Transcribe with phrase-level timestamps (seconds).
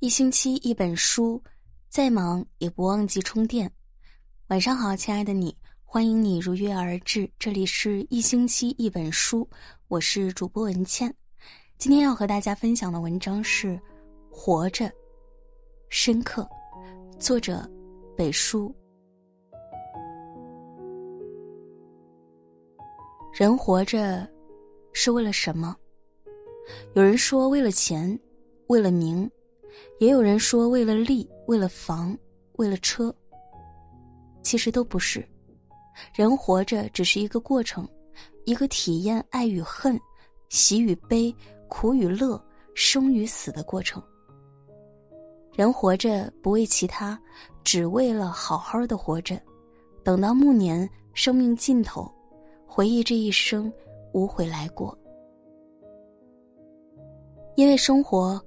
[0.00, 1.42] 一星期一本书，
[1.88, 3.68] 再忙也不忘记充电。
[4.46, 7.28] 晚上好，亲爱的你，欢迎你如约而至。
[7.36, 9.48] 这里是一星期一本书，
[9.88, 11.12] 我是主播文倩。
[11.78, 13.70] 今天要和大家分享的文章是
[14.30, 14.84] 《活着》，
[15.88, 16.48] 深刻，
[17.18, 17.68] 作者
[18.16, 18.72] 北叔。
[23.32, 24.24] 人活着
[24.92, 25.76] 是为了什么？
[26.94, 28.16] 有人说为了钱，
[28.68, 29.28] 为了名。
[29.98, 32.16] 也有人说，为了利，为了房，
[32.54, 33.14] 为了车。
[34.42, 35.26] 其实都不是，
[36.14, 37.86] 人活着只是一个过程，
[38.46, 40.00] 一个体验爱与恨、
[40.48, 41.34] 喜与悲、
[41.68, 42.42] 苦与乐、
[42.74, 44.02] 生与死的过程。
[45.54, 47.20] 人活着不为其他，
[47.64, 49.38] 只为了好好的活着，
[50.04, 52.10] 等到暮年生命尽头，
[52.64, 53.70] 回忆这一生
[54.12, 54.96] 无悔来过。
[57.56, 58.40] 因为生活。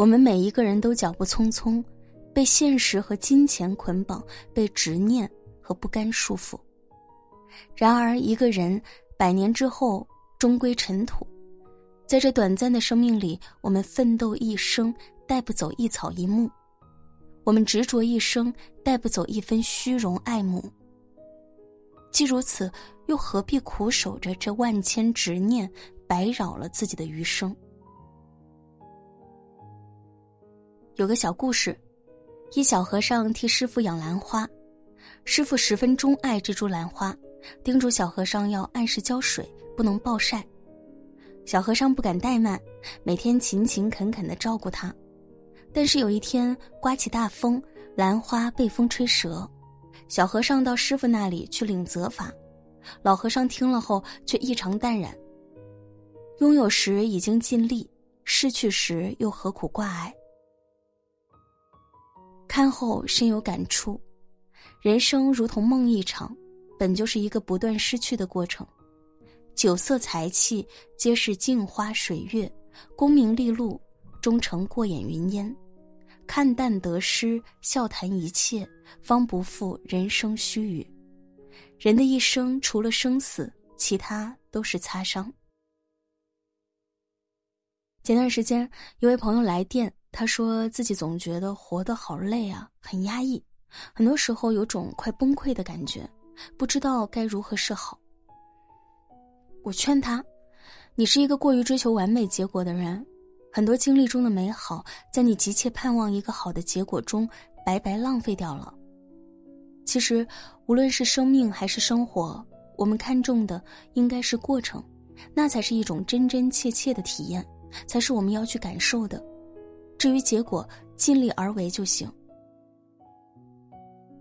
[0.00, 1.84] 我们每一个人都脚步匆匆，
[2.32, 4.24] 被现实和金钱捆绑，
[4.54, 5.30] 被执念
[5.60, 6.58] 和不甘束缚。
[7.76, 8.80] 然而，一个人
[9.18, 10.08] 百年之后
[10.38, 11.26] 终归尘土，
[12.06, 14.94] 在这短暂的生命里，我们奋斗一生，
[15.28, 16.48] 带不走一草一木；
[17.44, 18.50] 我们执着一生，
[18.82, 20.64] 带不走一分虚荣爱慕。
[22.10, 22.72] 既如此，
[23.08, 25.70] 又何必苦守着这万千执念，
[26.06, 27.54] 白扰了自己的余生？
[31.00, 31.74] 有个小故事，
[32.52, 34.46] 一小和尚替师傅养兰花，
[35.24, 37.16] 师傅十分钟爱这株兰花，
[37.64, 40.46] 叮嘱小和尚要按时浇水，不能暴晒。
[41.46, 42.60] 小和尚不敢怠慢，
[43.02, 44.94] 每天勤勤恳恳的照顾它。
[45.72, 47.62] 但是有一天刮起大风，
[47.96, 49.50] 兰花被风吹折，
[50.06, 52.30] 小和尚到师傅那里去领责罚，
[53.00, 55.16] 老和尚听了后却异常淡然。
[56.40, 57.88] 拥有时已经尽力，
[58.24, 60.14] 失去时又何苦挂碍？
[62.50, 63.98] 看后深有感触，
[64.80, 66.36] 人生如同梦一场，
[66.76, 68.66] 本就是一个不断失去的过程。
[69.54, 70.66] 酒色财气
[70.98, 72.52] 皆是镜花水月，
[72.96, 73.80] 功名利禄
[74.20, 75.56] 终成过眼云烟。
[76.26, 78.68] 看淡得失，笑谈一切，
[79.00, 80.84] 方不负人生须臾。
[81.78, 85.32] 人的一生除了生死，其他都是擦伤。
[88.02, 88.68] 前段时间，
[89.00, 89.92] 一位朋友来电。
[90.12, 93.40] 他说自己总觉得活得好累啊，很压抑，
[93.94, 96.08] 很多时候有种快崩溃的感觉，
[96.58, 97.96] 不知道该如何是好。
[99.62, 100.24] 我劝他
[100.96, 103.06] ：“你是一个过于追求完美结果的人，
[103.52, 107.28] 很多经历中的美好，在你急切盼望一个好的结果中
[107.64, 108.74] 白白浪费掉了。
[109.84, 110.26] 其实，
[110.66, 112.44] 无论是生命还是生活，
[112.76, 113.62] 我们看重的
[113.92, 114.82] 应该是过程，
[115.34, 117.46] 那才是一种真真切切的体验，
[117.86, 119.22] 才是我们要去感受的。”
[119.98, 120.66] 至于结果，
[120.96, 122.10] 尽力而为就行。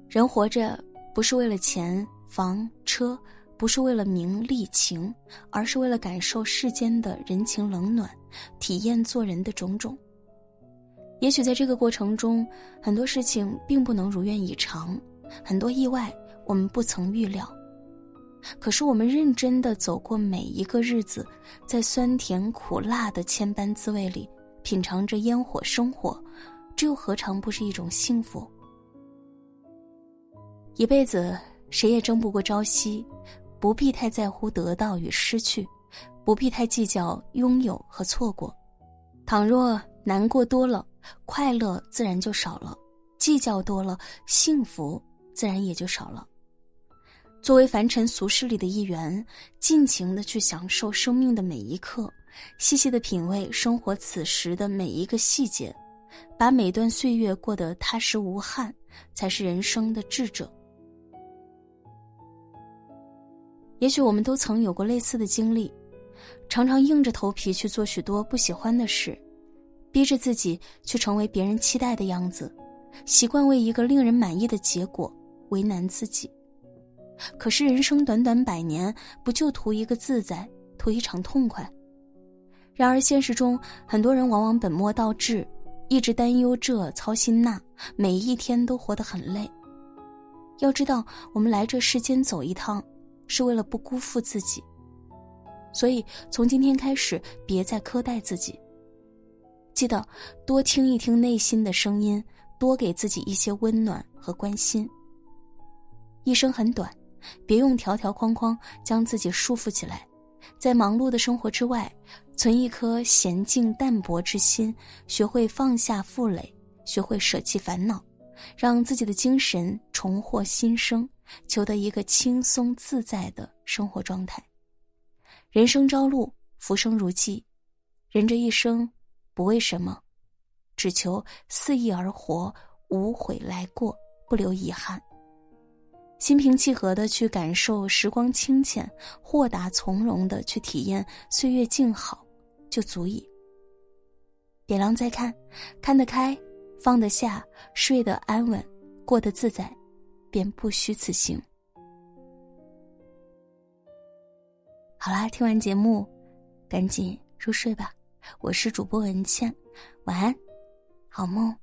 [0.09, 0.77] 人活着
[1.13, 3.17] 不是为了钱、房、车，
[3.57, 5.13] 不是为了名利情，
[5.51, 8.09] 而是为了感受世间的人情冷暖，
[8.59, 9.97] 体验做人的种种。
[11.21, 12.47] 也许在这个过程中，
[12.81, 14.99] 很多事情并不能如愿以偿，
[15.43, 16.13] 很多意外
[16.45, 17.47] 我们不曾预料。
[18.59, 21.25] 可是我们认真的走过每一个日子，
[21.65, 24.29] 在酸甜苦辣的千般滋味里。
[24.61, 26.21] 品尝着烟火生活，
[26.75, 28.45] 这又何尝不是一种幸福？
[30.75, 31.35] 一辈子
[31.69, 33.05] 谁也争不过朝夕，
[33.59, 35.67] 不必太在乎得到与失去，
[36.25, 38.53] 不必太计较拥有和错过。
[39.25, 40.85] 倘若难过多了，
[41.25, 42.77] 快乐自然就少了；
[43.17, 45.01] 计较多了，幸福
[45.33, 46.27] 自然也就少了。
[47.41, 49.25] 作为凡尘俗世里的一员，
[49.59, 52.11] 尽情的去享受生命的每一刻。
[52.57, 55.75] 细细的品味生活此时的每一个细节，
[56.37, 58.73] 把每段岁月过得踏实无憾，
[59.13, 60.51] 才是人生的智者。
[63.79, 65.73] 也许我们都曾有过类似的经历，
[66.49, 69.19] 常常硬着头皮去做许多不喜欢的事，
[69.91, 72.53] 逼着自己去成为别人期待的样子，
[73.05, 75.11] 习惯为一个令人满意的结果
[75.49, 76.29] 为难自己。
[77.37, 78.93] 可是人生短短百年，
[79.23, 81.69] 不就图一个自在，图一场痛快？
[82.73, 85.45] 然而，现实中很多人往往本末倒置，
[85.89, 87.59] 一直担忧这操心那，
[87.95, 89.49] 每一天都活得很累。
[90.59, 92.83] 要知道，我们来这世间走一趟，
[93.27, 94.63] 是为了不辜负自己。
[95.73, 98.57] 所以，从今天开始，别再苛待自己。
[99.73, 100.05] 记得
[100.45, 102.21] 多听一听内心的声音，
[102.59, 104.89] 多给自己一些温暖和关心。
[106.25, 106.91] 一生很短，
[107.45, 110.07] 别用条条框框将自己束缚起来。
[110.57, 111.91] 在忙碌的生活之外，
[112.35, 114.75] 存一颗娴静淡泊之心，
[115.07, 116.53] 学会放下负累，
[116.85, 118.03] 学会舍弃烦恼，
[118.57, 121.07] 让自己的精神重获新生，
[121.47, 124.43] 求得一个轻松自在的生活状态。
[125.51, 127.43] 人生朝露，浮生如寄，
[128.09, 128.89] 人这一生
[129.33, 129.99] 不为什么，
[130.75, 132.53] 只求肆意而活，
[132.89, 133.95] 无悔来过，
[134.27, 135.01] 不留遗憾。
[136.19, 138.89] 心平气和的去感受时光清浅，
[139.21, 142.25] 豁达从容的去体验岁月静好，
[142.69, 143.25] 就足矣。
[144.65, 145.33] 点亮再看，
[145.81, 146.37] 看得开，
[146.79, 147.43] 放得下，
[147.73, 148.63] 睡得安稳，
[149.05, 149.73] 过得自在，
[150.29, 151.41] 便不虚此行。
[154.97, 156.05] 好啦，听完节目，
[156.67, 157.93] 赶紧入睡吧。
[158.41, 159.51] 我是主播文倩，
[160.03, 160.35] 晚安，
[161.07, 161.55] 好梦。